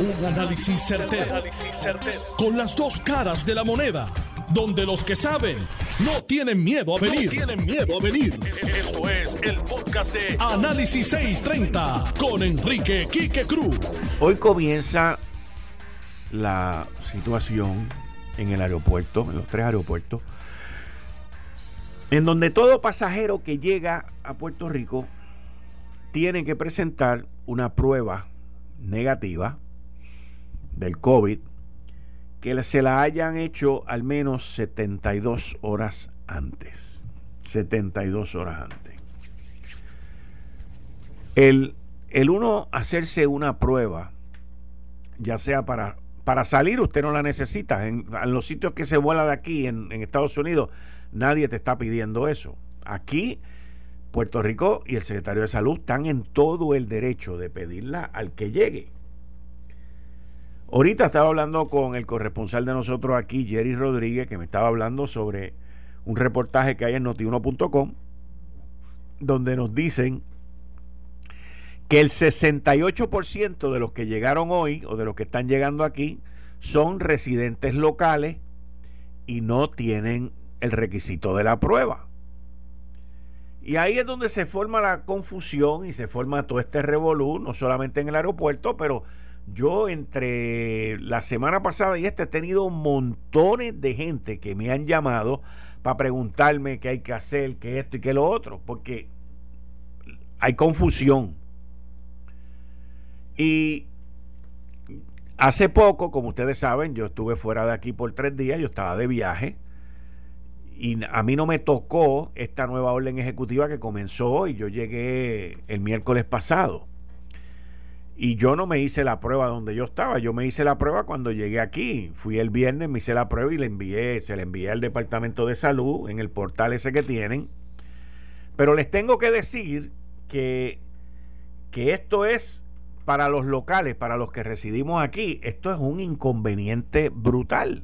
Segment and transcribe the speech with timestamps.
[0.00, 1.42] Un análisis certero,
[2.36, 4.08] Con las dos caras de la moneda.
[4.54, 5.58] Donde los que saben
[6.04, 7.28] no tienen miedo a venir.
[7.30, 8.38] tienen miedo a venir.
[8.62, 13.76] Esto es el podcast de Análisis 630 con Enrique Quique Cruz.
[14.20, 15.18] Hoy comienza
[16.30, 17.88] la situación
[18.36, 20.20] en el aeropuerto, en los tres aeropuertos,
[22.12, 25.06] en donde todo pasajero que llega a Puerto Rico
[26.12, 28.28] tiene que presentar una prueba
[28.78, 29.58] negativa
[30.78, 31.40] del COVID
[32.40, 37.06] que se la hayan hecho al menos 72 horas antes.
[37.44, 38.94] 72 horas antes.
[41.34, 41.74] El,
[42.10, 44.12] el uno hacerse una prueba,
[45.18, 47.86] ya sea para, para salir, usted no la necesita.
[47.88, 50.70] En, los sitios que se vuela de aquí, en, en Estados Unidos,
[51.12, 52.56] nadie te está pidiendo eso.
[52.84, 53.40] Aquí
[54.10, 58.32] Puerto Rico y el secretario de Salud están en todo el derecho de pedirla al
[58.32, 58.90] que llegue.
[60.70, 65.06] Ahorita estaba hablando con el corresponsal de nosotros aquí, Jerry Rodríguez, que me estaba hablando
[65.06, 65.54] sobre
[66.04, 67.94] un reportaje que hay en notiuno.com,
[69.18, 70.22] donde nos dicen
[71.88, 76.20] que el 68% de los que llegaron hoy o de los que están llegando aquí
[76.60, 78.36] son residentes locales
[79.26, 82.07] y no tienen el requisito de la prueba.
[83.68, 87.52] Y ahí es donde se forma la confusión y se forma todo este revolú, no
[87.52, 89.02] solamente en el aeropuerto, pero
[89.52, 94.86] yo entre la semana pasada y este he tenido montones de gente que me han
[94.86, 95.42] llamado
[95.82, 99.06] para preguntarme qué hay que hacer, qué esto y qué lo otro, porque
[100.38, 101.34] hay confusión.
[103.36, 103.86] Y
[105.36, 108.96] hace poco, como ustedes saben, yo estuve fuera de aquí por tres días, yo estaba
[108.96, 109.58] de viaje
[110.78, 115.58] y a mí no me tocó esta nueva orden ejecutiva que comenzó y yo llegué
[115.66, 116.86] el miércoles pasado.
[118.16, 121.02] Y yo no me hice la prueba donde yo estaba, yo me hice la prueba
[121.02, 122.12] cuando llegué aquí.
[122.14, 125.46] Fui el viernes, me hice la prueba y le envié, se la envié al Departamento
[125.46, 127.48] de Salud en el portal ese que tienen.
[128.54, 129.90] Pero les tengo que decir
[130.28, 130.78] que,
[131.72, 132.64] que esto es
[133.04, 137.82] para los locales, para los que residimos aquí, esto es un inconveniente brutal.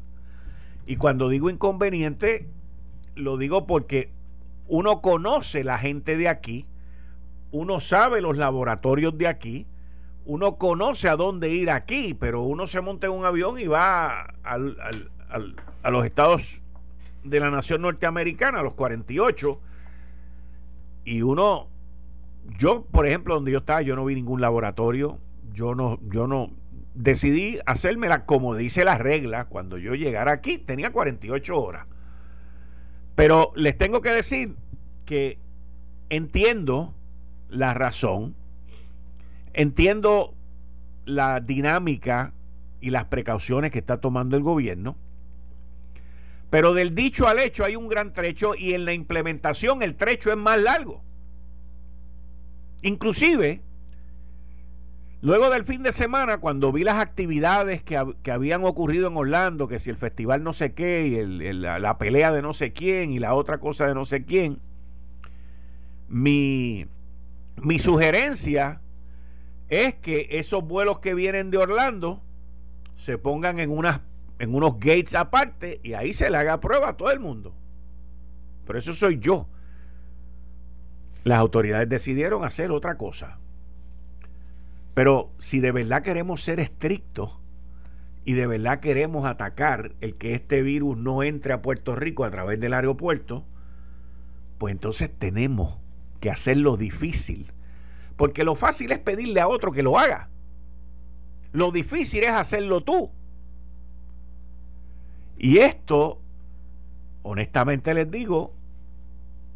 [0.86, 2.48] Y cuando digo inconveniente,
[3.14, 4.10] lo digo porque
[4.66, 6.66] uno conoce la gente de aquí,
[7.50, 9.66] uno sabe los laboratorios de aquí,
[10.24, 14.34] uno conoce a dónde ir aquí, pero uno se monta en un avión y va
[14.42, 14.58] a
[15.90, 16.62] los estados
[17.22, 19.60] de la nación norteamericana, a los 48,
[21.04, 21.68] y uno,
[22.56, 25.18] yo, por ejemplo, donde yo estaba, yo no vi ningún laboratorio,
[25.52, 26.50] yo no, yo no,
[26.94, 31.86] decidí hacérmela como dice la regla, cuando yo llegara aquí, tenía 48 horas.
[33.14, 34.56] Pero les tengo que decir
[35.04, 35.38] que
[36.08, 36.94] entiendo
[37.48, 38.34] la razón,
[39.52, 40.34] entiendo
[41.04, 42.32] la dinámica
[42.80, 44.96] y las precauciones que está tomando el gobierno,
[46.50, 50.30] pero del dicho al hecho hay un gran trecho y en la implementación el trecho
[50.30, 51.02] es más largo.
[52.82, 53.60] Inclusive,
[55.24, 57.96] Luego del fin de semana, cuando vi las actividades que,
[58.30, 62.42] habían ocurrido en Orlando, que si el festival no sé qué, y la, pelea de
[62.42, 64.60] no sé quién, y la otra cosa de no sé quién,
[66.08, 66.84] mi,
[67.56, 68.82] mi sugerencia
[69.70, 72.20] es que esos vuelos que vienen de Orlando
[72.98, 74.02] se pongan en, unas,
[74.38, 77.54] en unos gates aparte y ahí se le haga prueba a todo el mundo.
[78.66, 79.48] Pero eso soy yo.
[81.22, 83.38] Las autoridades decidieron hacer otra cosa.
[84.94, 87.40] Pero si de verdad queremos ser estrictos
[88.24, 92.30] y de verdad queremos atacar el que este virus no entre a Puerto Rico a
[92.30, 93.44] través del aeropuerto,
[94.58, 95.78] pues entonces tenemos
[96.20, 97.52] que hacerlo difícil.
[98.16, 100.30] Porque lo fácil es pedirle a otro que lo haga.
[101.52, 103.10] Lo difícil es hacerlo tú.
[105.36, 106.20] Y esto,
[107.22, 108.54] honestamente les digo,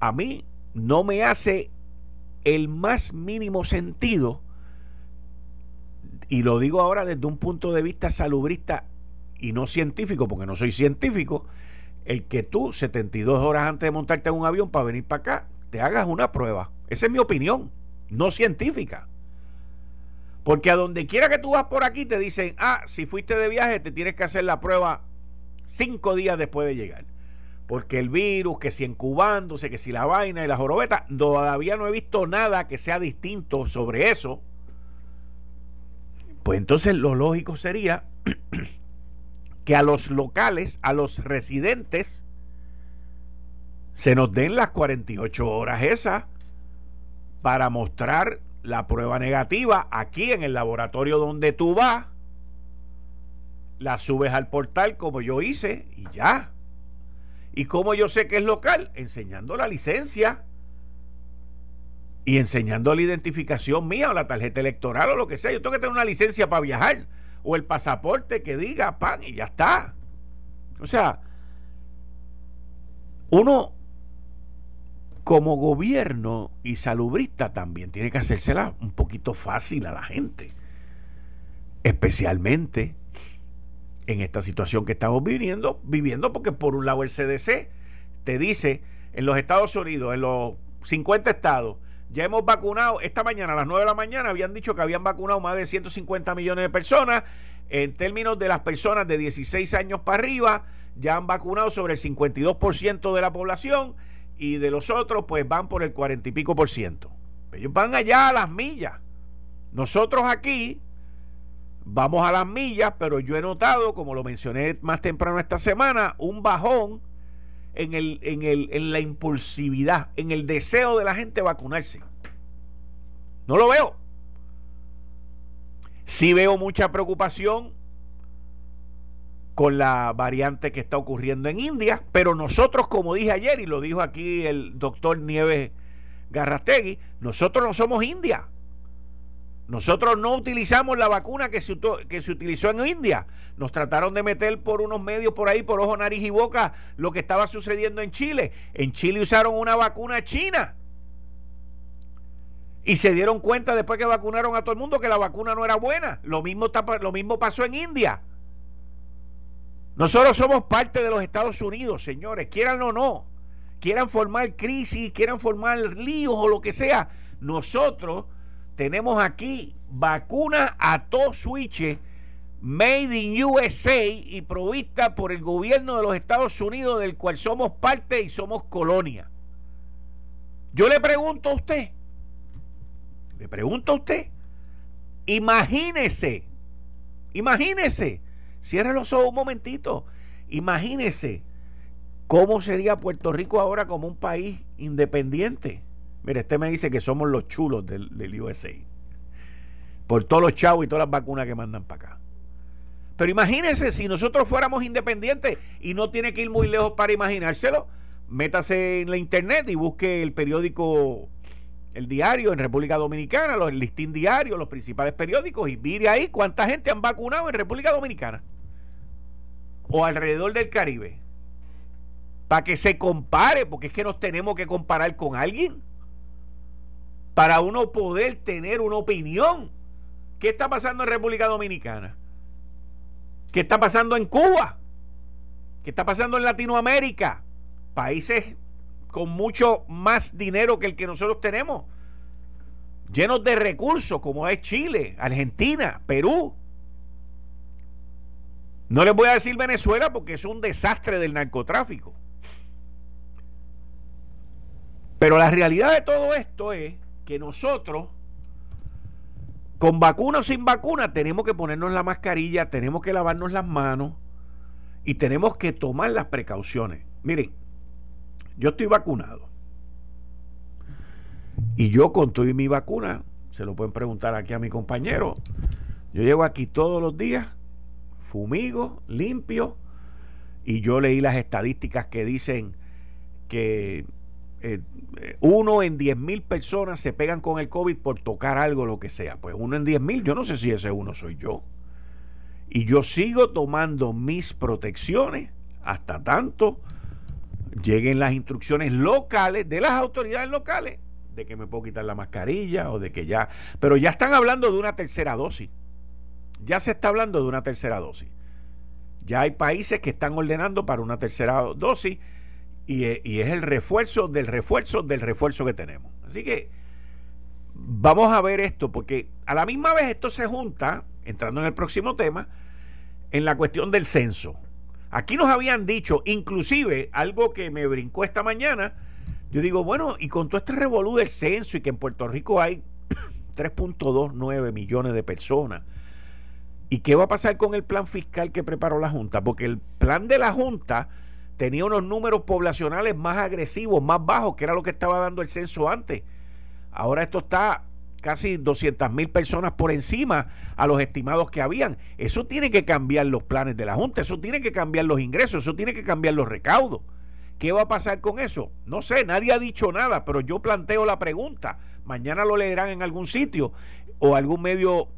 [0.01, 0.45] a mí
[0.75, 1.71] no me hace
[2.45, 4.43] el más mínimo sentido
[6.29, 8.85] y lo digo ahora desde un punto de vista salubrista
[9.39, 11.47] y no científico, porque no soy científico,
[12.05, 15.49] el que tú 72 horas antes de montarte en un avión para venir para acá,
[15.71, 16.71] te hagas una prueba.
[16.89, 17.71] Esa es mi opinión,
[18.11, 19.09] no científica.
[20.43, 23.49] Porque a donde quiera que tú vas por aquí te dicen, ah, si fuiste de
[23.49, 25.03] viaje te tienes que hacer la prueba
[25.65, 27.05] cinco días después de llegar.
[27.67, 31.87] Porque el virus, que si incubándose, que si la vaina y la jorobeta, todavía no
[31.87, 34.43] he visto nada que sea distinto sobre eso.
[36.49, 38.05] Pues entonces lo lógico sería
[39.67, 42.25] que a los locales, a los residentes,
[43.93, 46.25] se nos den las 48 horas esas
[47.43, 52.07] para mostrar la prueba negativa aquí en el laboratorio donde tú vas
[53.79, 56.53] la subes al portal como yo hice y ya.
[57.55, 58.91] ¿Y cómo yo sé que es local?
[58.95, 60.45] Enseñando la licencia
[62.29, 65.51] y enseñando la identificación mía o la tarjeta electoral o lo que sea.
[65.51, 67.07] Yo tengo que tener una licencia para viajar
[67.43, 69.95] o el pasaporte que diga pan y ya está.
[70.79, 71.23] O sea,
[73.31, 73.73] uno
[75.25, 80.51] como gobierno y salubrista también tiene que hacérsela un poquito fácil a la gente.
[81.83, 82.95] Especialmente
[84.07, 87.71] en esta situación que estamos viviendo, viviendo porque por un lado el CDC
[88.25, 88.83] te dice
[89.15, 91.79] en los Estados Unidos, en los 50 estados,
[92.11, 95.05] ya hemos vacunado, esta mañana a las 9 de la mañana habían dicho que habían
[95.05, 97.25] vacunado más de 150 millones de personas.
[97.69, 100.65] En términos de las personas de 16 años para arriba,
[100.97, 103.95] ya han vacunado sobre el 52% de la población
[104.39, 107.11] y de los otros pues van por el 40 y pico por ciento.
[107.53, 108.95] Ellos van allá a las millas.
[109.73, 110.81] Nosotros aquí
[111.85, 116.15] vamos a las millas, pero yo he notado, como lo mencioné más temprano esta semana,
[116.17, 117.03] un bajón
[117.75, 122.01] en, el, en, el, en la impulsividad, en el deseo de la gente vacunarse.
[123.47, 123.97] No lo veo.
[126.05, 127.73] Sí veo mucha preocupación
[129.55, 133.81] con la variante que está ocurriendo en India, pero nosotros, como dije ayer, y lo
[133.81, 135.73] dijo aquí el doctor Nieves
[136.31, 138.47] Garrastegui, nosotros no somos India.
[139.69, 141.79] Nosotros no utilizamos la vacuna que se,
[142.09, 143.27] que se utilizó en India.
[143.59, 147.13] Nos trataron de meter por unos medios por ahí, por ojo, nariz y boca, lo
[147.13, 148.53] que estaba sucediendo en Chile.
[148.73, 150.75] En Chile usaron una vacuna china.
[152.83, 155.67] Y se dieron cuenta después que vacunaron a todo el mundo que la vacuna no
[155.67, 156.19] era buena.
[156.23, 156.71] Lo mismo,
[157.01, 158.23] lo mismo pasó en India.
[159.97, 163.27] Nosotros somos parte de los Estados Unidos, señores, quieran o no.
[163.81, 167.11] Quieran formar crisis, quieran formar líos o lo que sea.
[167.41, 168.25] Nosotros
[168.79, 171.99] tenemos aquí vacuna a todo switch
[172.61, 177.73] made in USA y provista por el gobierno de los Estados Unidos del cual somos
[177.73, 179.29] parte y somos colonia.
[180.73, 181.91] Yo le pregunto a usted,
[183.41, 184.29] le pregunto a usted,
[185.27, 186.45] imagínese,
[187.33, 188.21] imagínese,
[188.61, 190.07] cierre los ojos un momentito,
[190.49, 191.43] imagínese
[192.29, 195.83] cómo sería Puerto Rico ahora como un país independiente
[196.23, 198.71] Mire, este me dice que somos los chulos del, USA.
[200.07, 202.19] Por todos los chavos y todas las vacunas que mandan para acá.
[203.17, 207.89] Pero imagínense si nosotros fuéramos independientes y no tiene que ir muy lejos para imaginárselo.
[208.29, 211.29] Métase en la internet y busque el periódico
[211.95, 216.29] El Diario en República Dominicana, los, el listín diario, los principales periódicos y mire ahí
[216.29, 218.43] cuánta gente han vacunado en República Dominicana
[219.89, 221.21] o alrededor del Caribe.
[222.47, 225.83] Para que se compare, porque es que nos tenemos que comparar con alguien
[227.39, 229.71] para uno poder tener una opinión.
[230.41, 232.17] ¿Qué está pasando en República Dominicana?
[233.53, 234.81] ¿Qué está pasando en Cuba?
[235.85, 237.45] ¿Qué está pasando en Latinoamérica?
[237.95, 238.57] Países
[239.07, 241.85] con mucho más dinero que el que nosotros tenemos.
[243.13, 246.57] Llenos de recursos como es Chile, Argentina, Perú.
[248.89, 252.13] No les voy a decir Venezuela porque es un desastre del narcotráfico.
[255.21, 256.95] Pero la realidad de todo esto es
[257.29, 258.09] que nosotros,
[259.79, 264.15] con vacuna o sin vacuna, tenemos que ponernos la mascarilla, tenemos que lavarnos las manos
[265.05, 267.05] y tenemos que tomar las precauciones.
[267.23, 267.53] Miren,
[268.57, 269.51] yo estoy vacunado.
[271.77, 275.37] Y yo con y mi vacuna, se lo pueden preguntar aquí a mi compañero,
[276.15, 277.47] yo llego aquí todos los días,
[278.17, 279.77] fumigo, limpio,
[280.65, 282.75] y yo leí las estadísticas que dicen
[283.49, 284.07] que
[284.61, 284.81] eh,
[285.41, 289.09] uno en diez mil personas se pegan con el COVID por tocar algo, lo que
[289.09, 289.37] sea.
[289.37, 291.65] Pues uno en diez mil, yo no sé si ese uno soy yo.
[292.69, 295.51] Y yo sigo tomando mis protecciones
[295.83, 296.81] hasta tanto
[297.83, 300.99] lleguen las instrucciones locales de las autoridades locales
[301.35, 303.49] de que me puedo quitar la mascarilla o de que ya...
[303.79, 305.71] Pero ya están hablando de una tercera dosis.
[306.65, 308.29] Ya se está hablando de una tercera dosis.
[309.25, 312.19] Ya hay países que están ordenando para una tercera dosis
[312.89, 316.11] e, y, es el refuerzo del refuerzo del refuerzo que tenemos.
[316.27, 316.71] Así que
[317.75, 321.75] vamos a ver esto, porque a la misma vez esto se junta, entrando en el
[321.75, 322.49] próximo tema,
[323.31, 324.57] en la cuestión del censo.
[325.11, 328.95] Aquí nos habían dicho, inclusive, algo que me brincó esta mañana,
[329.51, 332.61] yo digo, bueno, y con todo este revolú del censo y que en Puerto Rico
[332.61, 332.83] hay
[333.57, 335.83] 3.29 millones de personas,
[336.91, 339.43] ¿y qué va a pasar con el plan fiscal que preparó la Junta?
[339.43, 341.09] Porque el plan de la Junta
[341.59, 345.49] tenía unos números poblacionales más agresivos, más bajos, que era lo que estaba dando el
[345.49, 346.23] censo antes.
[346.93, 347.83] Ahora esto está
[348.23, 351.99] casi 200 mil personas por encima a los estimados que habían.
[352.17, 355.65] Eso tiene que cambiar los planes de la Junta, eso tiene que cambiar los ingresos,
[355.65, 357.01] eso tiene que cambiar los recaudos.
[357.59, 358.71] ¿Qué va a pasar con eso?
[358.87, 361.81] No sé, nadie ha dicho nada, pero yo planteo la pregunta.
[362.05, 363.73] Mañana lo leerán en algún sitio
[364.21, 365.09] o algún medio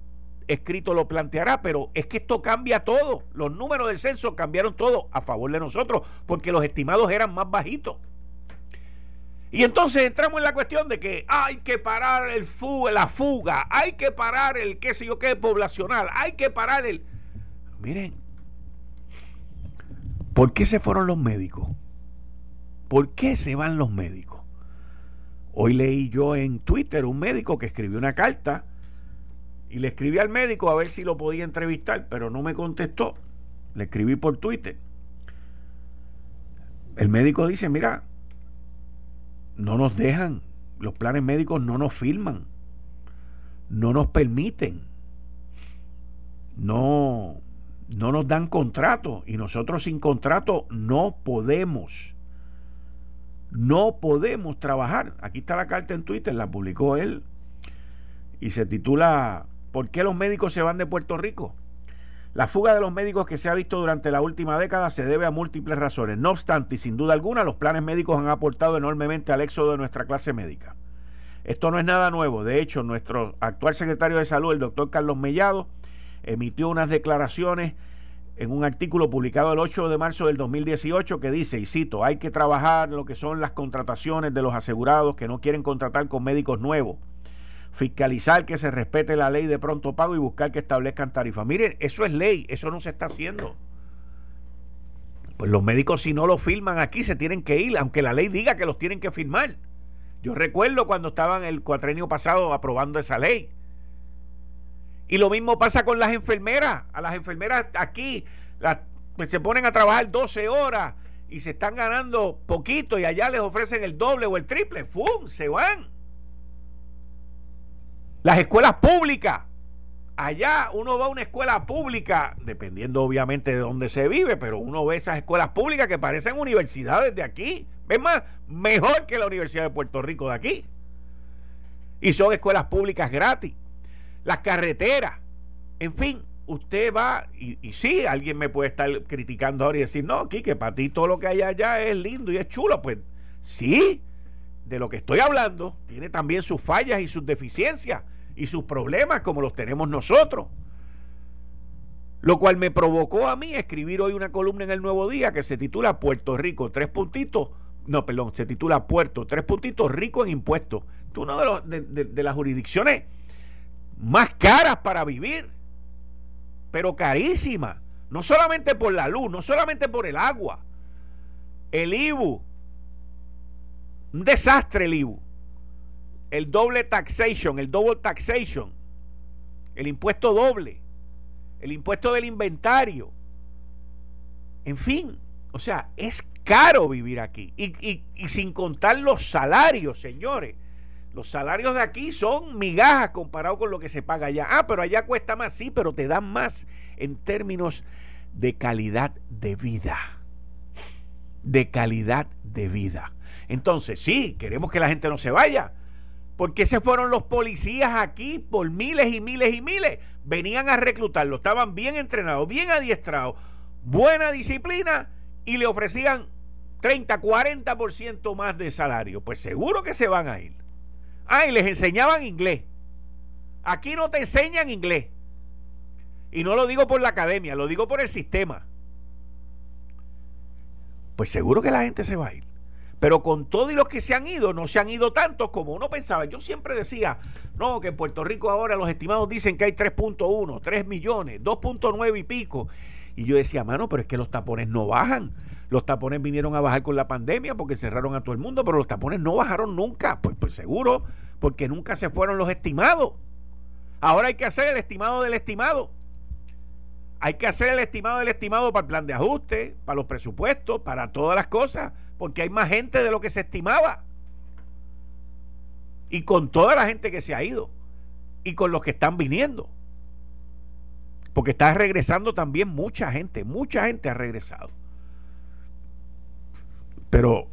[0.48, 3.24] escrito lo planteará, pero es que esto cambia todo.
[3.32, 7.50] Los números del censo cambiaron todo a favor de nosotros porque los estimados eran más
[7.50, 7.96] bajitos.
[9.52, 12.46] Y entonces entramos en la cuestión de que hay que parar el
[12.92, 17.04] la fuga, hay que parar el qué sé yo qué poblacional, hay que parar el...
[17.80, 18.14] Miren,
[20.34, 21.68] ¿por qué se fueron los médicos?
[22.86, 24.40] ¿Por qué se van los médicos?
[25.52, 28.66] Hoy leí yo en Twitter un médico que escribió una carta
[29.70, 33.14] y le escribí al médico a ver si lo podía entrevistar, pero no me contestó.
[33.74, 34.76] Le escribí por Twitter.
[36.96, 38.02] El médico dice, mira,
[39.56, 40.42] no nos dejan,
[40.80, 42.46] los planes médicos no nos firman,
[43.68, 44.82] no nos permiten,
[46.56, 47.40] no,
[47.96, 52.14] no nos dan contrato y nosotros sin contrato no podemos.
[53.52, 55.14] No podemos trabajar.
[55.20, 57.22] Aquí está la carta en Twitter, la publicó él
[58.40, 61.54] y se titula ¿Por qué los médicos se van de Puerto Rico?
[62.34, 65.26] La fuga de los médicos que se ha visto durante la última década se debe
[65.26, 66.18] a múltiples razones.
[66.18, 69.78] No obstante, y sin duda alguna, los planes médicos han aportado enormemente al éxodo de
[69.78, 70.74] nuestra clase médica.
[71.44, 72.42] Esto no es nada nuevo.
[72.42, 75.68] De hecho, nuestro actual secretario de salud, el doctor Carlos Mellado,
[76.24, 77.74] emitió unas declaraciones
[78.36, 82.16] en un artículo publicado el 8 de marzo del 2018 que dice, y cito, hay
[82.16, 86.24] que trabajar lo que son las contrataciones de los asegurados que no quieren contratar con
[86.24, 86.96] médicos nuevos
[87.72, 91.46] fiscalizar que se respete la ley de pronto pago y buscar que establezcan tarifas.
[91.46, 93.56] Miren, eso es ley, eso no se está haciendo.
[95.36, 98.28] Pues los médicos si no lo firman aquí se tienen que ir, aunque la ley
[98.28, 99.56] diga que los tienen que firmar.
[100.22, 103.50] Yo recuerdo cuando estaban el cuatrenio pasado aprobando esa ley.
[105.08, 106.84] Y lo mismo pasa con las enfermeras.
[106.92, 108.24] A las enfermeras aquí
[109.16, 110.94] pues se ponen a trabajar 12 horas
[111.28, 114.84] y se están ganando poquito y allá les ofrecen el doble o el triple.
[114.84, 115.26] ¡Fum!
[115.26, 115.88] Se van.
[118.22, 119.42] Las escuelas públicas.
[120.16, 124.84] Allá uno va a una escuela pública, dependiendo obviamente de dónde se vive, pero uno
[124.84, 127.66] ve esas escuelas públicas que parecen universidades de aquí.
[127.88, 130.64] Es más, mejor que la Universidad de Puerto Rico de aquí.
[132.02, 133.54] Y son escuelas públicas gratis.
[134.24, 135.20] Las carreteras.
[135.78, 140.04] En fin, usted va y, y sí, alguien me puede estar criticando ahora y decir,
[140.04, 142.82] no, que para ti todo lo que hay allá es lindo y es chulo.
[142.82, 142.98] Pues
[143.40, 144.02] sí,
[144.70, 148.04] de lo que estoy hablando tiene también sus fallas y sus deficiencias
[148.36, 150.46] y sus problemas como los tenemos nosotros.
[152.20, 155.42] Lo cual me provocó a mí escribir hoy una columna en el Nuevo Día que
[155.42, 157.48] se titula Puerto Rico, tres puntitos,
[157.86, 160.84] no, perdón, se titula Puerto, tres puntitos rico en impuestos.
[161.10, 163.04] Es una de, de las jurisdicciones
[163.98, 165.50] más caras para vivir,
[166.70, 167.82] pero carísima.
[168.08, 170.60] No solamente por la luz, no solamente por el agua.
[171.72, 172.42] El IBU,
[174.12, 175.20] un desastre el IBU.
[176.30, 178.72] El doble taxation, el double taxation,
[179.74, 180.80] el impuesto doble,
[181.60, 183.10] el impuesto del inventario.
[184.64, 185.18] En fin,
[185.50, 187.52] o sea, es caro vivir aquí.
[187.56, 190.54] Y, y sin contar los salarios, señores.
[191.12, 194.46] Los salarios de aquí son migajas comparado con lo que se paga allá.
[194.48, 197.82] Ah, pero allá cuesta más, sí, pero te dan más en términos
[198.32, 199.98] de calidad de vida.
[201.42, 203.12] De calidad de vida.
[203.50, 205.72] Entonces, sí, queremos que la gente no se vaya.
[206.36, 209.98] porque se fueron los policías aquí por miles y miles y miles?
[210.24, 213.34] Venían a reclutarlo, estaban bien entrenados, bien adiestrados,
[213.84, 215.10] buena disciplina
[215.44, 216.28] y le ofrecían
[216.80, 219.20] 30, 40% más de salario.
[219.20, 220.54] Pues seguro que se van a ir.
[221.26, 222.62] Ah, y les enseñaban inglés.
[223.62, 225.08] Aquí no te enseñan inglés.
[226.32, 228.66] Y no lo digo por la academia, lo digo por el sistema.
[231.16, 232.49] Pues seguro que la gente se va a ir.
[233.00, 235.88] Pero con todos los que se han ido, no se han ido tantos como uno
[235.88, 236.26] pensaba.
[236.26, 237.18] Yo siempre decía,
[237.58, 242.18] no, que en Puerto Rico ahora los estimados dicen que hay 3.1, 3 millones, 2.9
[242.18, 242.68] y pico.
[243.16, 245.32] Y yo decía, mano, pero es que los tapones no bajan.
[245.70, 248.76] Los tapones vinieron a bajar con la pandemia porque cerraron a todo el mundo, pero
[248.76, 250.20] los tapones no bajaron nunca.
[250.20, 251.04] Pues, pues seguro,
[251.38, 253.14] porque nunca se fueron los estimados.
[254.02, 255.90] Ahora hay que hacer el estimado del estimado.
[257.18, 260.80] Hay que hacer el estimado del estimado para el plan de ajuste, para los presupuestos,
[260.80, 264.04] para todas las cosas porque hay más gente de lo que se estimaba.
[266.10, 267.70] Y con toda la gente que se ha ido.
[268.44, 269.70] Y con los que están viniendo.
[271.32, 273.42] Porque está regresando también mucha gente.
[273.42, 274.68] Mucha gente ha regresado.
[277.08, 277.48] Pero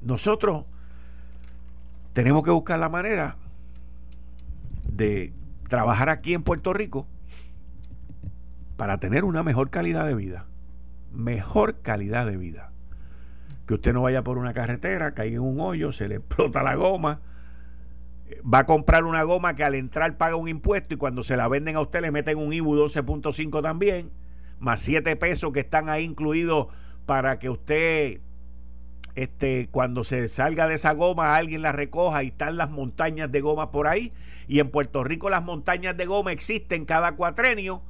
[0.00, 0.64] nosotros
[2.14, 3.36] tenemos que buscar la manera
[4.92, 5.32] de
[5.68, 7.06] trabajar aquí en Puerto Rico
[8.76, 10.46] para tener una mejor calidad de vida.
[11.12, 12.71] Mejor calidad de vida.
[13.72, 16.74] Que usted no vaya por una carretera, caiga en un hoyo, se le explota la
[16.74, 17.22] goma,
[18.42, 21.48] va a comprar una goma que al entrar paga un impuesto y cuando se la
[21.48, 24.10] venden a usted le meten un IBU 12.5 también,
[24.58, 26.66] más 7 pesos que están ahí incluidos
[27.06, 28.20] para que usted
[29.14, 33.40] este, cuando se salga de esa goma alguien la recoja y están las montañas de
[33.40, 34.12] goma por ahí.
[34.48, 37.80] Y en Puerto Rico las montañas de goma existen cada cuatrenio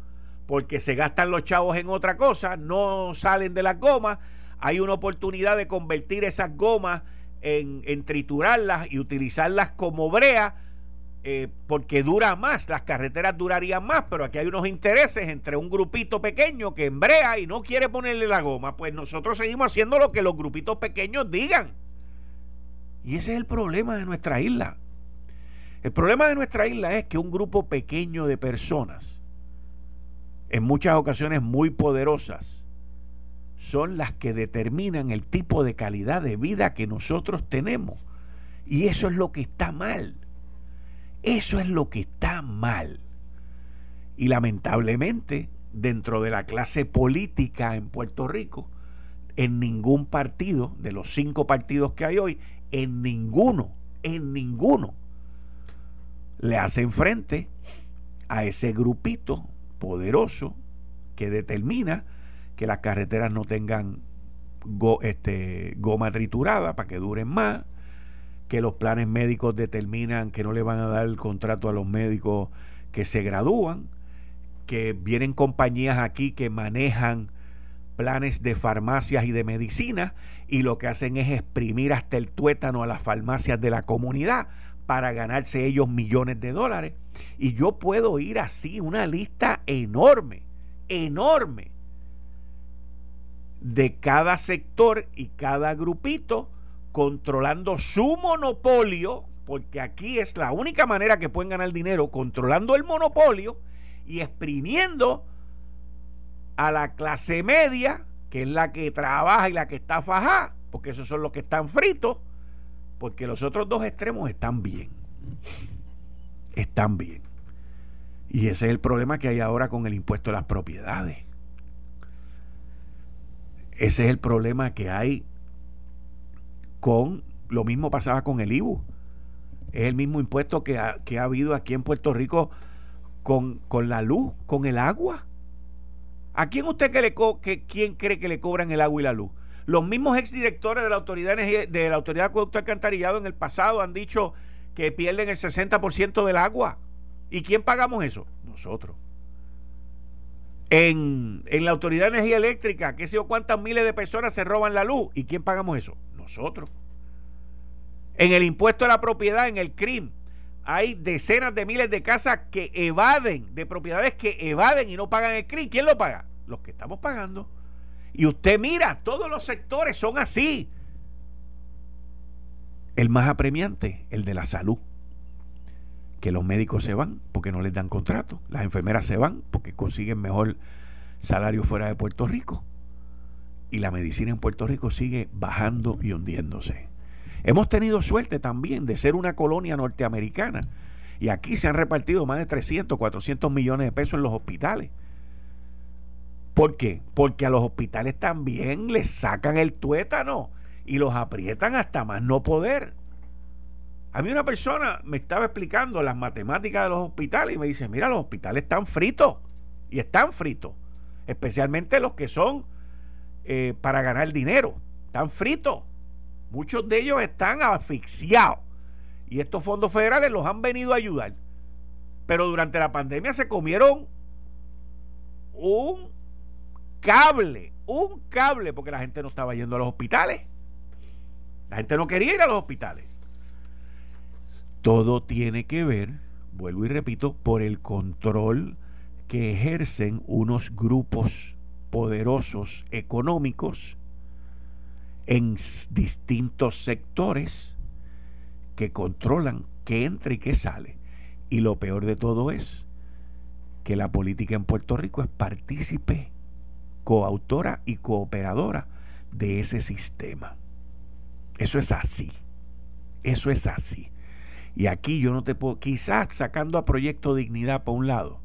[0.47, 4.21] porque se gastan los chavos en otra cosa, no salen de las gomas.
[4.63, 7.03] Hay una oportunidad de convertir esas gomas
[7.41, 10.55] en, triturarlas y utilizarlas como brea
[11.25, 15.69] eh, porque dura más, las carreteras durarían más, pero aquí hay unos intereses entre un
[15.69, 20.13] grupito pequeño que embrea y no quiere ponerle la goma, pues nosotros seguimos haciendo lo
[20.13, 21.75] que los grupitos pequeños digan.
[23.05, 24.77] Y ese es el problema de nuestra isla.
[25.83, 29.21] El problema de nuestra isla es que un grupo pequeño de personas,
[30.51, 32.65] en muchas ocasiones muy poderosas,
[33.57, 37.99] son las que determinan el tipo de calidad de vida que nosotros tenemos.
[38.67, 40.17] Y eso es lo que está mal.
[41.23, 43.01] Eso es lo que está mal.
[44.17, 48.69] Y lamentablemente, dentro de la clase política en Puerto Rico,
[49.37, 52.39] en ningún partido, de los cinco partidos que hay hoy,
[52.71, 54.95] en ninguno, en ninguno,
[56.39, 57.49] le hacen frente
[58.29, 60.57] a ese grupito poderoso
[61.17, 62.05] que determina
[62.57, 64.01] que las carreteras no tengan
[65.03, 67.65] este, goma triturada para que duren más,
[68.49, 71.87] que los planes médicos determinan que no le van a dar el contrato a los
[71.87, 72.51] médicos
[72.93, 73.89] que se gradúan,
[74.67, 77.31] que vienen compañías aquí que manejan
[77.97, 80.15] planes de farmacias y de medicina
[80.49, 84.49] y lo que hacen es exprimir hasta el tuétano a las farmacias de la comunidad
[84.87, 86.95] para ganarse ellos millones de dólares.
[87.39, 90.43] Y yo puedo ir así, una lista enorme,
[90.89, 91.71] enorme,
[93.63, 96.51] de cada sector y cada grupito
[96.91, 102.85] controlando su monopolio, porque aquí es la única manera que pueden ganar dinero, controlando el
[102.85, 103.59] monopolio
[104.07, 105.25] y exprimiendo
[106.57, 110.91] a la clase media, que es la que trabaja y la que está fajada, porque
[110.91, 112.19] esos son los que están fritos,
[112.99, 114.91] porque los otros dos extremos están bien.
[116.55, 117.23] Están bien.
[118.29, 121.32] Y ese es el problema que hay ahora con el impuesto a las propiedades.
[123.83, 125.25] Ese es el problema que hay
[126.79, 128.81] con lo mismo pasaba con el IBU.
[129.73, 132.51] Es el mismo impuesto que ha, que ha habido aquí en Puerto Rico
[133.25, 135.27] con, con, la luz, con el agua.
[136.33, 139.15] ¿A quién usted que le que, quién cree que le cobran el agua y la
[139.15, 139.33] luz?
[139.67, 143.81] Los mismos exdirectores de la Autoridad de la Autoridad de Acueducto Alcantarillado en el pasado
[143.81, 144.33] han dicho
[144.77, 146.79] que pierden el 60% del agua.
[147.31, 148.29] ¿Y quién pagamos eso?
[148.45, 148.95] Nosotros.
[150.75, 154.43] En, en, la Autoridad de Energía Eléctrica, qué sé yo cuántas miles de personas se
[154.43, 155.11] roban la luz.
[155.15, 155.97] ¿Y quién pagamos eso?
[156.23, 156.71] nosotros.
[158.15, 160.11] En el impuesto a la propiedad, en el CRIM,
[160.65, 165.33] hay decenas de miles de casas que evaden, de propiedades que evaden y no pagan
[165.33, 165.69] el CRIM.
[165.69, 166.27] ¿Quién lo paga?
[166.47, 167.49] Los que estamos pagando.
[168.13, 170.71] Y usted mira, todos los sectores son así.
[172.95, 174.79] El más apremiante, el de la salud.
[176.23, 178.41] Que los médicos se van porque no les dan contrato.
[178.49, 180.57] Las enfermeras se van porque consiguen mejor
[181.21, 182.65] salario fuera de Puerto Rico
[183.73, 186.89] y la medicina en Puerto Rico sigue bajando y hundiéndose.
[187.43, 190.69] Hemos tenido suerte también de ser una colonia norteamericana
[191.19, 194.91] y aquí se han repartido más de 300, 400 millones de pesos en los hospitales.
[196.53, 197.01] ¿Por qué?
[197.15, 200.51] Porque a los hospitales también les sacan el tuétano
[200.85, 202.93] y los aprietan hasta más no poder.
[204.13, 207.89] A mí una persona me estaba explicando las matemáticas de los hospitales y me dice,
[207.89, 209.39] mira, los hospitales están fritos
[209.91, 210.73] y están fritos,
[211.27, 212.67] especialmente los que son
[213.45, 214.75] eh, para ganar dinero.
[215.07, 215.83] Están fritos.
[216.51, 218.59] Muchos de ellos están asfixiados.
[219.29, 221.35] Y estos fondos federales los han venido a ayudar.
[222.27, 224.07] Pero durante la pandemia se comieron
[225.55, 226.11] un
[227.01, 230.43] cable, un cable, porque la gente no estaba yendo a los hospitales.
[231.71, 233.12] La gente no quería ir a los hospitales.
[234.83, 236.21] Todo tiene que ver,
[236.53, 238.77] vuelvo y repito, por el control
[239.29, 241.57] que ejercen unos grupos
[241.91, 243.97] poderosos económicos
[245.27, 245.55] en
[245.91, 247.77] distintos sectores
[248.77, 250.99] que controlan qué entra y qué sale.
[251.49, 252.87] Y lo peor de todo es
[253.85, 256.33] que la política en Puerto Rico es partícipe,
[257.05, 258.89] coautora y cooperadora
[259.31, 260.57] de ese sistema.
[261.59, 262.33] Eso es así.
[263.23, 264.12] Eso es así.
[264.75, 268.41] Y aquí yo no te puedo, quizás sacando a Proyecto Dignidad por un lado,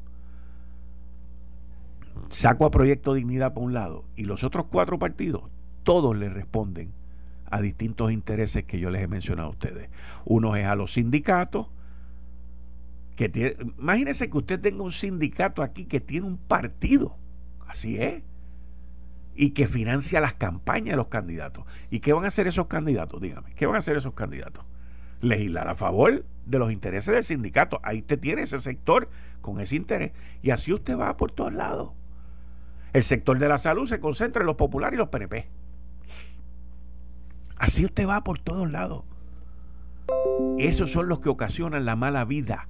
[2.28, 5.44] saco a Proyecto Dignidad por un lado y los otros cuatro partidos,
[5.82, 6.92] todos le responden
[7.50, 9.88] a distintos intereses que yo les he mencionado a ustedes.
[10.24, 11.68] Uno es a los sindicatos,
[13.16, 17.16] que imagínense que usted tenga un sindicato aquí que tiene un partido,
[17.66, 18.22] así es,
[19.34, 21.64] y que financia las campañas de los candidatos.
[21.90, 23.20] ¿Y qué van a hacer esos candidatos?
[23.20, 24.64] Dígame, ¿qué van a hacer esos candidatos?
[25.20, 27.80] Legislar a favor de los intereses del sindicato.
[27.82, 29.08] Ahí usted tiene ese sector
[29.40, 30.12] con ese interés.
[30.42, 31.92] Y así usted va por todos lados.
[32.92, 35.48] El sector de la salud se concentra en los populares y los PNP.
[37.56, 39.04] Así usted va por todos lados.
[40.58, 42.68] Esos son los que ocasionan la mala vida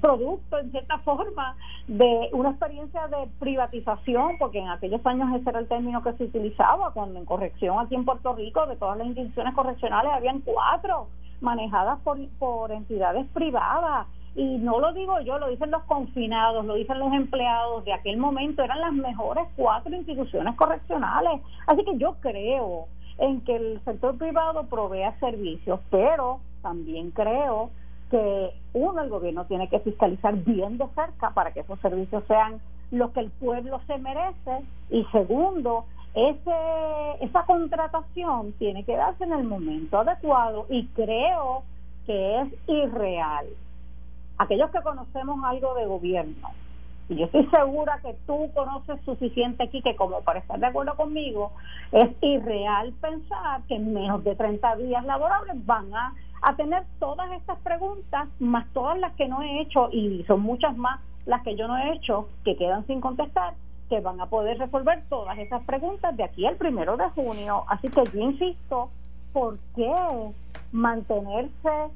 [0.00, 5.60] producto en cierta forma de una experiencia de privatización, porque en aquellos años ese era
[5.60, 9.06] el término que se utilizaba, cuando en corrección aquí en Puerto Rico, de todas las
[9.06, 11.08] instituciones correccionales, habían cuatro
[11.40, 14.06] manejadas por, por entidades privadas.
[14.34, 17.84] Y no lo digo yo, lo dicen los confinados, lo dicen los empleados.
[17.84, 21.40] De aquel momento, eran las mejores cuatro instituciones correccionales.
[21.66, 22.86] Así que yo creo
[23.18, 27.70] en que el sector privado provea servicios, pero también creo
[28.10, 32.60] que uno, el gobierno tiene que fiscalizar bien de cerca para que esos servicios sean
[32.90, 34.64] los que el pueblo se merece.
[34.90, 41.62] Y segundo, ese, esa contratación tiene que darse en el momento adecuado y creo
[42.06, 43.46] que es irreal.
[44.38, 46.48] Aquellos que conocemos algo de gobierno,
[47.10, 50.96] y yo estoy segura que tú conoces suficiente aquí que como para estar de acuerdo
[50.96, 51.52] conmigo,
[51.92, 57.30] es irreal pensar que en menos de 30 días laborables van a, a tener todas
[57.32, 61.56] estas preguntas, más todas las que no he hecho, y son muchas más las que
[61.56, 63.52] yo no he hecho, que quedan sin contestar,
[63.88, 67.64] que van a poder resolver todas esas preguntas de aquí al primero de junio.
[67.68, 68.90] Así que yo insisto,
[69.32, 69.92] ¿por qué
[70.72, 71.90] mantenerse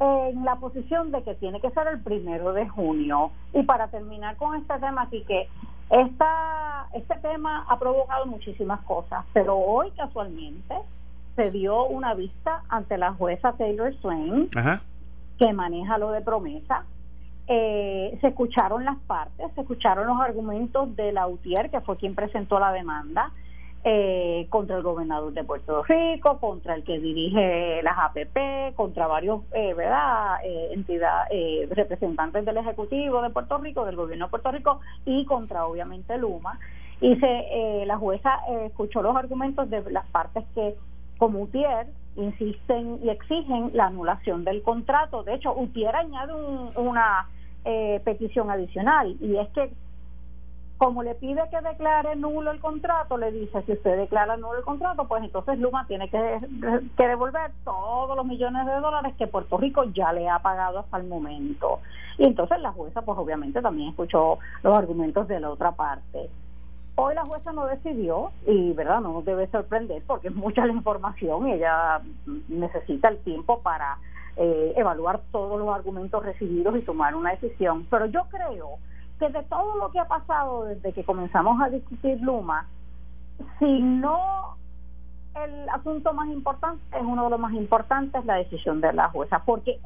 [0.00, 3.30] en la posición de que tiene que ser el primero de junio.
[3.52, 5.48] Y para terminar con este tema, así que
[5.90, 10.74] esta, este tema ha provocado muchísimas cosas, pero hoy casualmente
[11.36, 14.50] se dio una vista ante la jueza Taylor Swain,
[15.38, 16.84] que maneja lo de promesa.
[17.54, 22.14] Eh, se escucharon las partes, se escucharon los argumentos de la UTIER, que fue quien
[22.14, 23.30] presentó la demanda,
[23.84, 29.42] eh, contra el gobernador de Puerto Rico, contra el que dirige las APP, contra varios
[29.52, 30.36] eh, ¿verdad?
[30.42, 35.66] Eh, entidades, representantes del Ejecutivo de Puerto Rico, del gobierno de Puerto Rico y contra
[35.66, 36.58] obviamente Luma.
[37.02, 40.74] Y se, la jueza escuchó los argumentos de las partes que,
[41.18, 41.86] como Utier,
[42.16, 45.22] insisten y exigen la anulación del contrato.
[45.22, 46.32] De hecho, Utier añade
[46.76, 47.26] una
[47.64, 49.72] petición adicional y es que
[50.82, 54.64] como le pide que declare nulo el contrato, le dice, si usted declara nulo el
[54.64, 56.38] contrato, pues entonces Luma tiene que,
[56.96, 60.96] que devolver todos los millones de dólares que Puerto Rico ya le ha pagado hasta
[60.96, 61.78] el momento.
[62.18, 66.28] Y entonces la jueza, pues obviamente también escuchó los argumentos de la otra parte.
[66.96, 69.02] Hoy la jueza no decidió y, ¿verdad?
[69.02, 72.00] No nos debe sorprender porque es mucha la información y ella
[72.48, 73.98] necesita el tiempo para
[74.36, 77.86] eh, evaluar todos los argumentos recibidos y tomar una decisión.
[77.90, 78.78] Pero yo creo
[79.18, 82.66] que de todo lo que ha pasado desde que comenzamos a discutir Luma,
[83.58, 84.56] si no
[85.34, 89.42] el asunto más importante es uno de los más importantes la decisión de la jueza
[89.46, 89.80] porque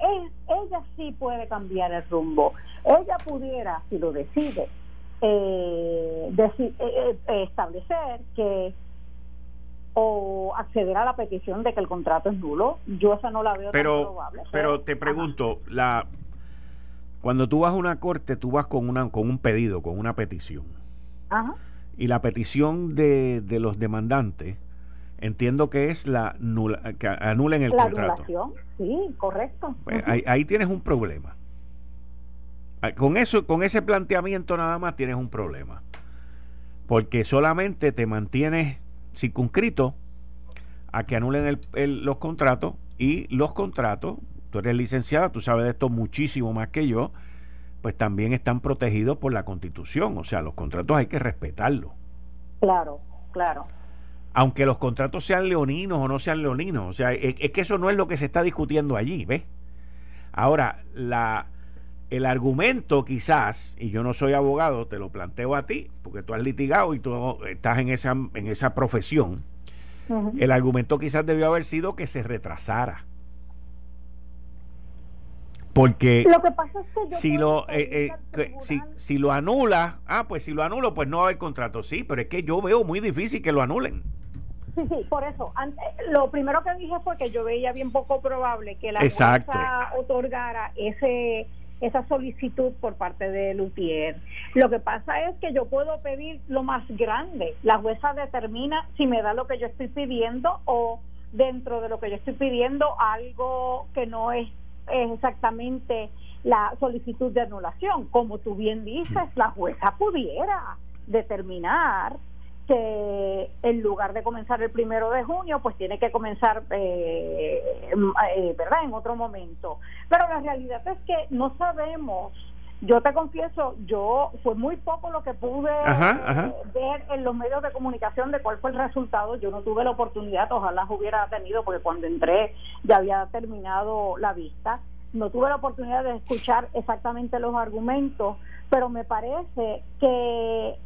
[0.49, 2.53] ella sí puede cambiar el rumbo
[2.85, 4.69] ella pudiera si lo decide
[5.23, 8.75] eh, eh, eh, establecer que
[9.99, 13.55] o acceder a la petición de que el contrato es nulo yo esa no la
[13.55, 16.07] veo pero, tan probable pero, te pregunto la
[17.27, 20.15] cuando tú vas a una corte, tú vas con, una, con un pedido, con una
[20.15, 20.65] petición.
[21.29, 21.57] Ajá.
[21.97, 24.59] Y la petición de, de los demandantes,
[25.19, 28.55] entiendo que es la nula, que anulen el contrato.
[28.79, 29.75] sí, correcto.
[29.83, 31.35] Pues ahí, tienes un problema.
[32.97, 35.83] Con eso, con ese planteamiento nada más tienes un problema.
[36.87, 38.79] Porque solamente te mantienes
[39.17, 39.95] circunscrito
[40.93, 44.17] a que anulen el, los contratos y los contratos
[44.51, 47.13] tú eres licenciada, tú sabes de esto muchísimo más que yo,
[47.83, 50.17] pues también están protegidos por la constitución.
[50.19, 51.93] O sea, los contratos hay que respetarlos.
[52.61, 53.01] Claro,
[53.33, 53.67] claro.
[54.33, 56.87] Aunque los contratos sean leoninos o no sean leoninos.
[56.89, 59.47] O sea, es, que eso no es lo que se está discutiendo allí, ¿ves?
[60.33, 61.47] Ahora, la,
[62.11, 66.35] el argumento quizás, y yo no soy abogado, te lo planteo a ti, porque tú
[66.35, 69.45] has litigado y tú estás en esa, en esa profesión,
[70.39, 73.05] el argumento quizás debió haber sido que se retrasara
[75.77, 80.25] porque lo que pasa es que si lo eh, eh, si, si lo anula, ah,
[80.27, 81.83] pues si lo anulo, pues no va a haber contrato.
[81.83, 84.03] Sí, pero es que yo veo muy difícil que lo anulen.
[84.75, 85.53] Sí, sí, por eso.
[86.09, 90.73] lo primero que dije fue que yo veía bien poco probable que la jueza otorgara
[90.77, 91.47] ese
[91.81, 94.17] esa solicitud por parte del UTIER.
[94.55, 97.55] Lo que pasa es que yo puedo pedir lo más grande.
[97.63, 101.01] La jueza determina si me da lo que yo estoy pidiendo o
[101.33, 104.49] dentro de lo que yo estoy pidiendo algo que no es,
[104.89, 106.11] exactamente
[106.45, 108.07] la solicitud de anulación.
[108.07, 112.17] Como tú bien dices, la jueza pudiera determinar
[112.67, 118.55] que en lugar de comenzar el primero de junio, pues tiene que comenzar, eh, eh,
[118.59, 119.79] ¿verdad?, en otro momento.
[120.09, 122.33] Pero la realidad es que no sabemos.
[122.83, 125.71] Yo te confieso, yo fue muy poco lo que pude
[126.75, 129.37] ver en los medios de comunicación de cuál fue el resultado.
[129.37, 134.35] Yo no tuve la oportunidad, ojalá hubiera tenido, porque cuando entré ya había terminado la
[134.35, 134.81] vista.
[135.15, 138.37] No tuve la oportunidad de escuchar exactamente los argumentos,
[138.69, 140.79] pero me parece que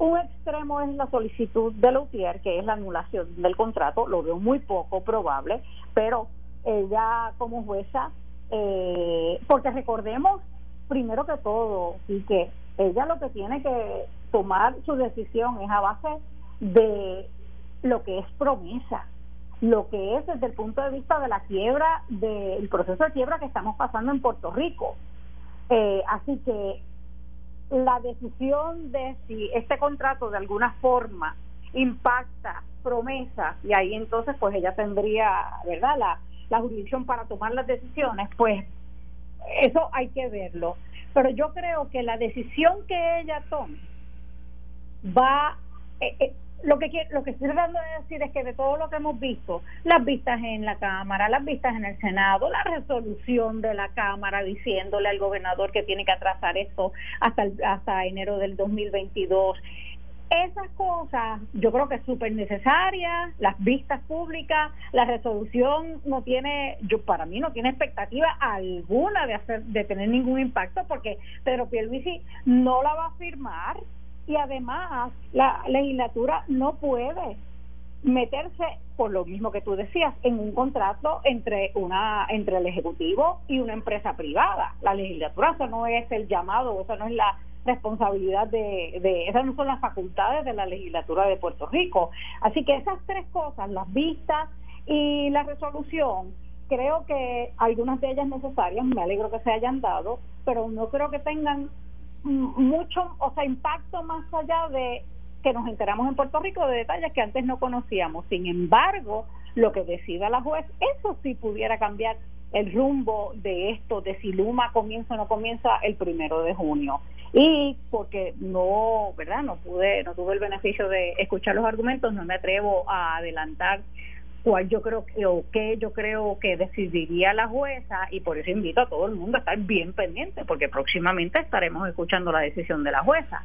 [0.00, 4.38] un extremo es la solicitud de Lautier, que es la anulación del contrato, lo veo
[4.38, 6.26] muy poco probable, pero
[6.64, 8.10] ella como jueza,
[8.50, 10.40] eh, porque recordemos
[10.88, 15.80] primero que todo, y que ella lo que tiene que tomar su decisión es a
[15.80, 16.08] base
[16.60, 17.28] de
[17.82, 19.04] lo que es promesa,
[19.60, 23.38] lo que es desde el punto de vista de la quiebra, del proceso de quiebra
[23.38, 24.96] que estamos pasando en Puerto Rico.
[25.68, 26.82] Eh, así que
[27.70, 31.36] la decisión de si este contrato de alguna forma
[31.72, 35.30] impacta promesa y ahí entonces pues ella tendría
[35.64, 36.18] verdad la,
[36.48, 38.64] la jurisdicción para tomar las decisiones pues
[39.62, 40.76] eso hay que verlo.
[41.12, 43.78] Pero yo creo que la decisión que ella tome
[45.04, 45.56] va
[46.00, 48.90] eh, eh, lo que lo que estoy tratando de decir es que de todo lo
[48.90, 53.60] que hemos visto, las vistas en la Cámara, las vistas en el Senado, la resolución
[53.60, 58.56] de la Cámara diciéndole al gobernador que tiene que atrasar esto hasta hasta enero del
[58.56, 59.58] 2022.
[60.30, 66.78] Esas cosas yo creo que es súper necesaria, las vistas públicas, la resolución no tiene,
[66.82, 71.68] yo para mí no tiene expectativa alguna de hacer de tener ningún impacto porque Pedro
[71.68, 73.78] Pierluisi no la va a firmar
[74.30, 77.36] y además la legislatura no puede
[78.04, 78.64] meterse
[78.96, 83.58] por lo mismo que tú decías en un contrato entre una entre el ejecutivo y
[83.58, 84.76] una empresa privada.
[84.82, 89.44] La legislatura eso no es el llamado eso no es la responsabilidad de, de esas
[89.44, 92.10] no son las facultades de la legislatura de Puerto Rico.
[92.40, 94.48] Así que esas tres cosas las vistas
[94.86, 96.32] y la resolución
[96.68, 101.10] creo que algunas de ellas necesarias me alegro que se hayan dado pero no creo
[101.10, 101.68] que tengan
[102.22, 105.02] mucho, o sea, impacto más allá de
[105.42, 108.26] que nos enteramos en Puerto Rico de detalles que antes no conocíamos.
[108.28, 110.66] Sin embargo, lo que decida la juez,
[110.98, 112.16] eso sí pudiera cambiar
[112.52, 117.00] el rumbo de esto, de si Luma comienza o no comienza el primero de junio.
[117.32, 119.42] Y porque no, ¿verdad?
[119.42, 123.82] No pude, no tuve el beneficio de escuchar los argumentos, no me atrevo a adelantar
[124.42, 128.50] cuál yo creo que o qué yo creo que decidiría la jueza y por eso
[128.50, 132.82] invito a todo el mundo a estar bien pendiente porque próximamente estaremos escuchando la decisión
[132.84, 133.44] de la jueza.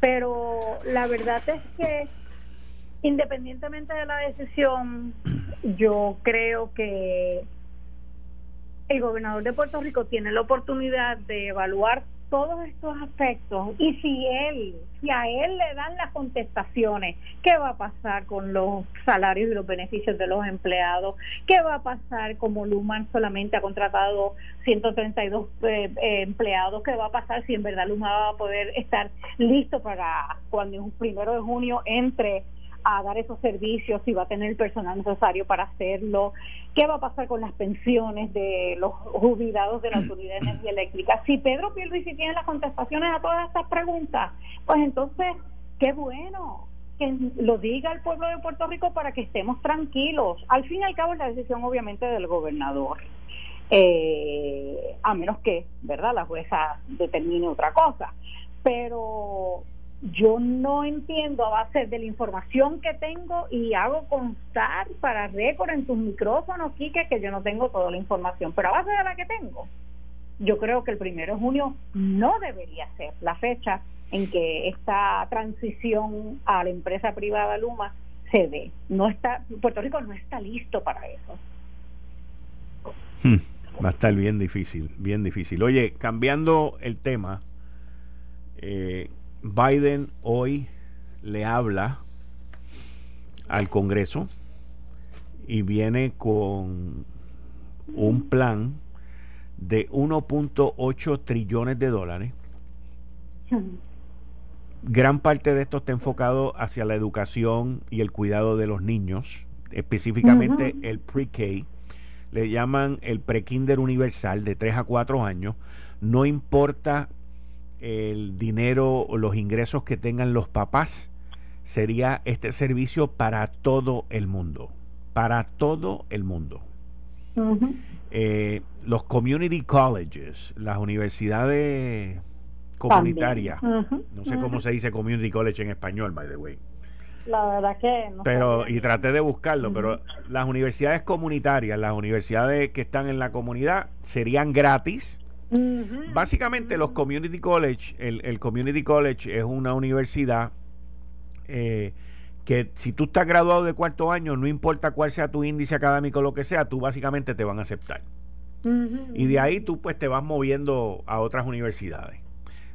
[0.00, 2.08] Pero la verdad es que
[3.02, 5.14] independientemente de la decisión,
[5.76, 7.44] yo creo que
[8.88, 14.26] el gobernador de Puerto Rico tiene la oportunidad de evaluar todos estos aspectos y si
[14.26, 19.50] él, si a él le dan las contestaciones, ¿qué va a pasar con los salarios
[19.50, 21.16] y los beneficios de los empleados?
[21.46, 26.82] ¿Qué va a pasar como Luman solamente ha contratado 132 eh, eh, empleados?
[26.82, 30.76] ¿Qué va a pasar si en verdad Luma va a poder estar listo para cuando
[30.76, 32.44] en primero de junio entre
[32.84, 36.32] a dar esos servicios, si va a tener el personal necesario para hacerlo,
[36.74, 40.70] qué va a pasar con las pensiones de los jubilados de la Autoridad de Energía
[40.70, 41.22] Eléctrica.
[41.26, 44.32] Si Pedro Pierluisi tiene las contestaciones a todas estas preguntas,
[44.64, 45.26] pues entonces,
[45.78, 46.68] qué bueno
[46.98, 50.44] que lo diga el pueblo de Puerto Rico para que estemos tranquilos.
[50.48, 52.98] Al fin y al cabo es la decisión obviamente del gobernador.
[53.70, 58.12] Eh, a menos que, ¿verdad?, la jueza determine otra cosa.
[58.62, 59.62] Pero
[60.00, 65.70] yo no entiendo a base de la información que tengo y hago constar para récord
[65.70, 69.04] en tus micrófonos, Quique, que yo no tengo toda la información, pero a base de
[69.04, 69.66] la que tengo,
[70.38, 73.80] yo creo que el primero de junio no debería ser la fecha
[74.12, 77.92] en que esta transición a la empresa privada Luma
[78.30, 78.70] se dé.
[78.88, 81.38] No está, Puerto Rico no está listo para eso.
[83.24, 83.38] Hmm,
[83.84, 85.62] va a estar bien difícil, bien difícil.
[85.62, 87.42] Oye, cambiando el tema,
[88.58, 89.10] eh,
[89.42, 90.68] Biden hoy
[91.22, 92.00] le habla
[93.48, 94.28] al Congreso
[95.46, 97.04] y viene con
[97.94, 98.74] un plan
[99.56, 102.32] de 1.8 trillones de dólares.
[104.82, 109.46] Gran parte de esto está enfocado hacia la educación y el cuidado de los niños,
[109.70, 111.66] específicamente el pre-K.
[112.30, 115.56] le llaman el prekinder universal de 3 a 4 años.
[116.00, 117.08] No importa
[117.80, 121.10] el dinero o los ingresos que tengan los papás,
[121.62, 124.70] sería este servicio para todo el mundo.
[125.12, 126.62] Para todo el mundo.
[128.10, 132.20] Eh, los community colleges, las universidades
[132.78, 136.58] comunitarias, no sé cómo se dice community college en español, by the way.
[137.26, 140.00] La verdad que no Pero, y traté de buscarlo, pero
[140.30, 145.20] las universidades comunitarias, las universidades que están en la comunidad, serían gratis.
[145.50, 150.52] Básicamente los community college, el, el, community college es una universidad
[151.46, 151.94] eh,
[152.44, 156.18] que si tú estás graduado de cuarto año, no importa cuál sea tu índice académico
[156.18, 158.02] o lo que sea, tú básicamente te van a aceptar.
[159.14, 162.20] Y de ahí tú pues te vas moviendo a otras universidades.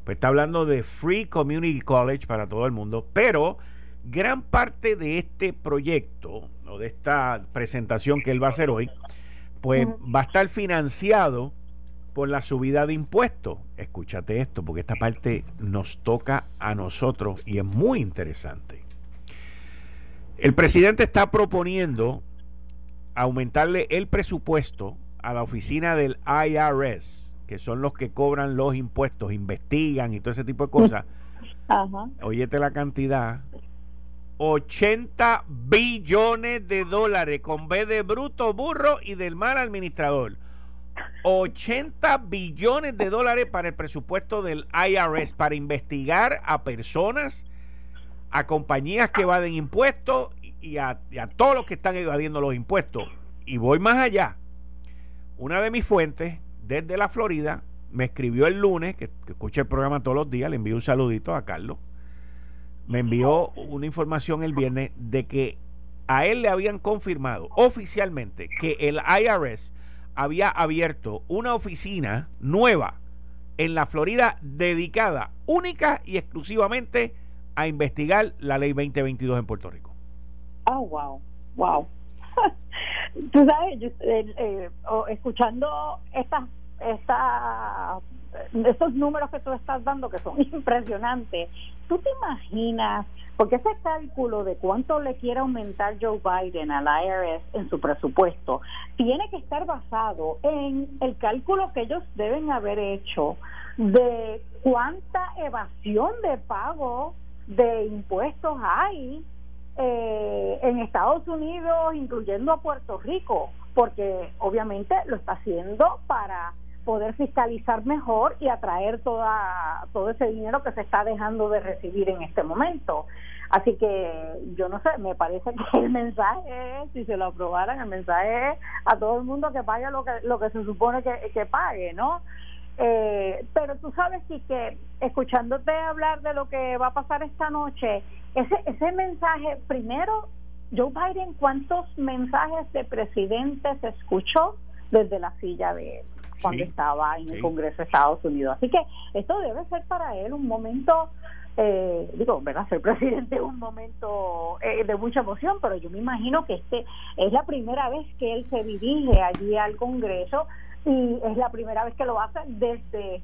[0.03, 3.57] Pues está hablando de Free Community College para todo el mundo, pero
[4.03, 8.89] gran parte de este proyecto o de esta presentación que él va a hacer hoy,
[9.61, 11.53] pues va a estar financiado
[12.14, 13.57] por la subida de impuestos.
[13.78, 18.84] Escúchate esto, porque esta parte nos toca a nosotros y es muy interesante.
[20.38, 22.22] El presidente está proponiendo
[23.16, 29.32] aumentarle el presupuesto a la oficina del IRS, que son los que cobran los impuestos,
[29.32, 31.05] investigan y todo ese tipo de cosas.
[31.68, 32.09] Ajá.
[32.22, 33.41] Óyete la cantidad,
[34.38, 40.38] 80 billones de dólares con B de bruto, burro y del mal administrador.
[41.23, 47.45] 80 billones de dólares para el presupuesto del IRS para investigar a personas,
[48.31, 50.29] a compañías que evaden impuestos
[50.61, 50.99] y a,
[51.35, 53.03] todos los que están evadiendo los impuestos.
[53.45, 54.37] Y voy más allá.
[55.37, 59.67] Una de mis fuentes, desde la Florida, me escribió el lunes, que, que escucha el
[59.67, 61.77] programa todos los días, le envío un saludito a Carlos
[62.87, 65.57] me envió una información el viernes de que
[66.07, 69.73] a él le habían confirmado oficialmente que el IRS
[70.16, 72.95] había abierto una oficina nueva
[73.57, 77.14] en la Florida dedicada única y exclusivamente
[77.55, 79.93] a investigar la ley 2022 en Puerto Rico.
[80.66, 81.22] Oh, wow,
[81.55, 81.88] wow.
[83.32, 84.70] Tú sabes, eh, eh,
[85.09, 86.45] escuchando estas
[86.80, 87.99] esta,
[88.65, 91.49] estos números que tú estás dando que son impresionantes,
[91.88, 93.05] ¿tú te imaginas?
[93.36, 98.61] Porque ese cálculo de cuánto le quiere aumentar Joe Biden al IRS en su presupuesto
[98.95, 103.38] tiene que estar basado en el cálculo que ellos deben haber hecho
[103.77, 107.15] de cuánta evasión de pago
[107.47, 109.25] de impuestos hay
[109.77, 116.53] eh, en Estados Unidos, incluyendo a Puerto Rico, porque obviamente lo está haciendo para
[116.86, 122.09] poder fiscalizar mejor y atraer toda todo ese dinero que se está dejando de recibir
[122.09, 123.05] en este momento.
[123.49, 124.11] Así que
[124.57, 128.59] yo no sé, me parece que el mensaje si se lo aprobaran, el mensaje es
[128.86, 131.93] a todo el mundo que pague lo que, lo que se supone que, que pague,
[131.93, 132.21] ¿no?
[132.77, 137.49] Eh, pero tú sabes sí que escuchándote hablar de lo que va a pasar esta
[137.49, 138.01] noche,
[138.34, 140.27] ese, ese mensaje, primero,
[140.75, 144.55] Joe Biden, ¿cuántos mensajes de presidente se escuchó
[144.89, 146.05] desde la silla de él?
[146.43, 148.57] Cuando estaba en el Congreso de Estados Unidos.
[148.57, 148.79] Así que
[149.15, 151.09] esto debe ser para él un momento,
[151.57, 152.67] eh, digo, ¿verdad?
[152.69, 156.85] Ser presidente es un momento eh, de mucha emoción, pero yo me imagino que este
[157.17, 160.45] es la primera vez que él se dirige allí al Congreso
[160.85, 163.21] y es la primera vez que lo hace desde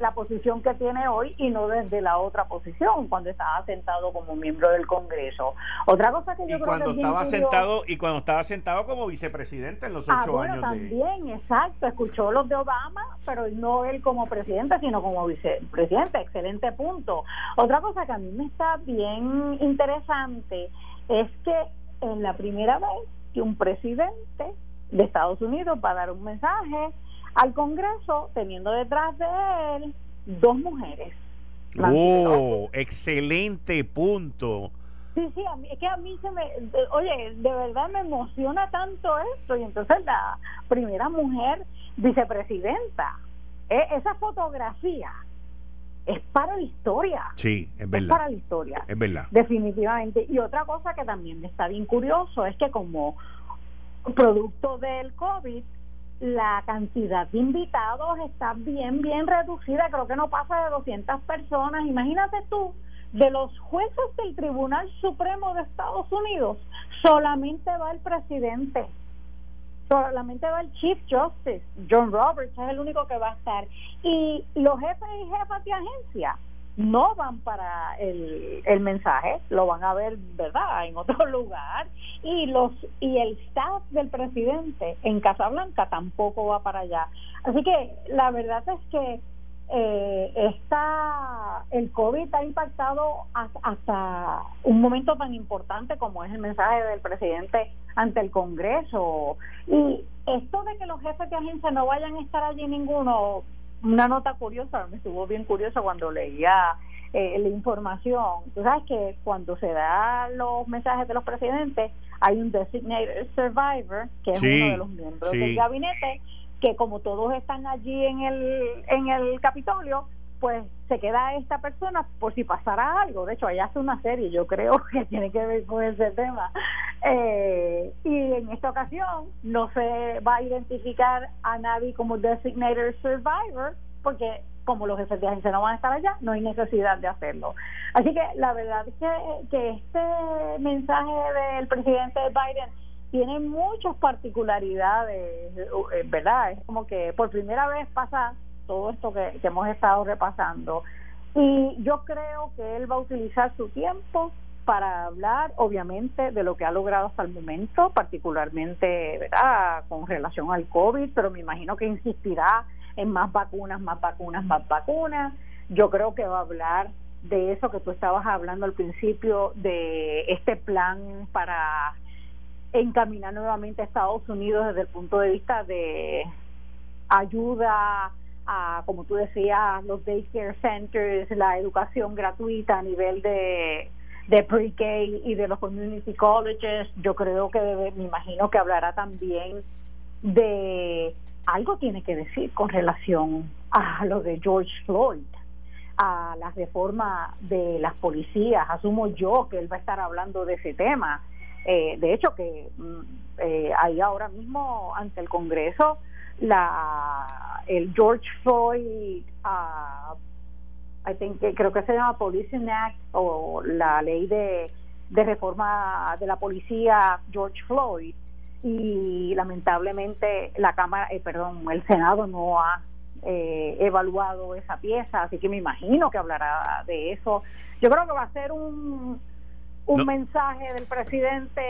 [0.00, 4.34] la posición que tiene hoy y no desde la otra posición cuando estaba sentado como
[4.34, 5.54] miembro del Congreso.
[5.86, 9.92] Otra cosa que yo y cuando estaba sentado y cuando estaba sentado como vicepresidente en
[9.92, 14.78] los ah, ocho años también, exacto, escuchó los de Obama, pero no él como presidente,
[14.80, 16.20] sino como vicepresidente.
[16.20, 17.24] Excelente punto.
[17.56, 20.70] Otra cosa que a mí me está bien interesante
[21.08, 21.54] es que
[22.00, 24.54] en la primera vez que un presidente
[24.90, 26.90] de Estados Unidos va a dar un mensaje
[27.34, 29.26] al Congreso teniendo detrás de
[29.76, 29.94] él
[30.26, 31.14] dos mujeres.
[31.78, 34.70] Oh, excelente punto.
[35.14, 36.42] Sí, sí, es que a mí se me,
[36.92, 41.66] oye, de verdad me emociona tanto esto y entonces la primera mujer
[41.96, 43.18] vicepresidenta,
[43.68, 45.12] e, esa fotografía
[46.06, 47.24] es para la historia.
[47.34, 48.02] Sí, es verdad.
[48.02, 48.82] Es para la historia.
[48.86, 49.26] Es verdad.
[49.30, 50.26] Definitivamente.
[50.28, 53.16] Y otra cosa que también me está bien curioso es que como
[54.14, 55.62] producto del COVID,
[56.20, 61.86] la cantidad de invitados está bien, bien reducida, creo que no pasa de 200 personas.
[61.86, 62.74] Imagínate tú,
[63.12, 66.58] de los jueces del Tribunal Supremo de Estados Unidos,
[67.02, 68.86] solamente va el presidente,
[69.88, 73.66] solamente va el Chief Justice, John Roberts, es el único que va a estar.
[74.02, 76.38] Y los jefes y jefas de agencia,
[76.80, 81.86] no van para el, el mensaje, lo van a ver, ¿verdad?, en otro lugar.
[82.22, 87.08] Y, los, y el staff del presidente en Casablanca tampoco va para allá.
[87.44, 89.20] Así que la verdad es que
[89.72, 93.26] eh, está el COVID ha impactado
[93.62, 99.36] hasta un momento tan importante como es el mensaje del presidente ante el Congreso
[99.68, 103.44] y esto de que los jefes de agencia no vayan a estar allí ninguno
[103.82, 106.76] una nota curiosa me estuvo bien curiosa cuando leía
[107.12, 108.44] eh, la información.
[108.54, 114.08] Tú sabes que cuando se dan los mensajes de los presidentes hay un designated survivor
[114.24, 116.20] que es uno de los miembros del gabinete
[116.60, 120.06] que como todos están allí en el, en el Capitolio,
[120.40, 123.26] pues se queda esta persona por si pasara algo.
[123.26, 126.50] De hecho, allá hace una serie, yo creo que tiene que ver con ese tema.
[127.04, 133.76] Eh, y en esta ocasión no se va a identificar a nadie como designated survivor,
[134.02, 137.08] porque como los jefes de agencia no van a estar allá, no hay necesidad de
[137.08, 137.54] hacerlo.
[137.94, 141.12] Así que la verdad es que, que este mensaje
[141.56, 142.70] del presidente Biden
[143.10, 146.52] tiene muchas particularidades, eh, ¿verdad?
[146.52, 148.34] Es como que por primera vez pasa
[148.70, 150.84] todo esto que, hemos estado repasando.
[151.34, 154.30] Y yo creo que él va a utilizar su tiempo
[154.64, 160.52] para hablar, obviamente, de lo que ha logrado hasta el momento, particularmente, ¿verdad?, con relación
[160.52, 162.64] al COVID, pero me imagino que insistirá
[162.94, 165.34] en más vacunas, más vacunas, más vacunas.
[165.68, 166.90] Yo creo que va a hablar
[167.24, 171.94] de eso que tú estabas hablando al principio, de este plan para
[172.72, 176.22] encaminar nuevamente a Estados Unidos desde el punto de vista de
[177.08, 178.12] ayuda
[178.52, 183.88] a, como tú decías, los daycare centers, la educación gratuita a nivel de,
[184.26, 184.84] de pre-K
[185.24, 186.88] y de los community colleges.
[186.96, 187.60] Yo creo que
[187.96, 189.62] me imagino que hablará también
[190.22, 191.14] de
[191.46, 195.24] algo tiene que decir con relación a lo de George Floyd
[195.96, 198.68] a la reforma de las policías.
[198.68, 201.22] Asumo yo que él va a estar hablando de ese tema.
[201.64, 203.00] Eh, de hecho, que mm,
[203.38, 205.98] eh, hay ahora mismo ante el Congreso
[206.40, 210.16] la el George Floyd, uh,
[211.08, 214.70] I think, creo que se llama Policing Act o la ley de,
[215.10, 218.14] de reforma de la policía George Floyd
[218.62, 222.82] y lamentablemente la Cámara, eh, perdón, el Senado no ha
[223.22, 227.42] eh, evaluado esa pieza, así que me imagino que hablará de eso.
[227.80, 229.20] Yo creo que va a ser un
[229.90, 231.62] un mensaje del presidente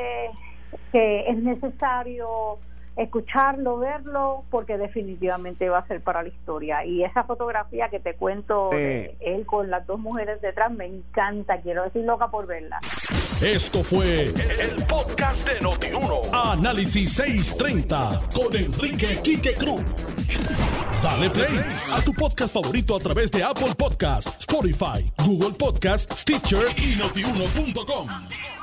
[0.93, 2.59] que es necesario
[2.97, 6.85] escucharlo, verlo, porque definitivamente va a ser para la historia.
[6.85, 11.61] Y esa fotografía que te cuento de él con las dos mujeres detrás me encanta,
[11.61, 12.79] quiero decir loca por verla.
[13.41, 16.21] Esto fue el, podcast de Notiuno.
[16.33, 19.83] Análisis 630 con Enrique Quique Cruz.
[21.03, 21.59] Dale play
[21.93, 28.60] a tu podcast favorito a través de Apple Podcasts, Spotify, Google Podcasts, Stitcher y notiuno.com.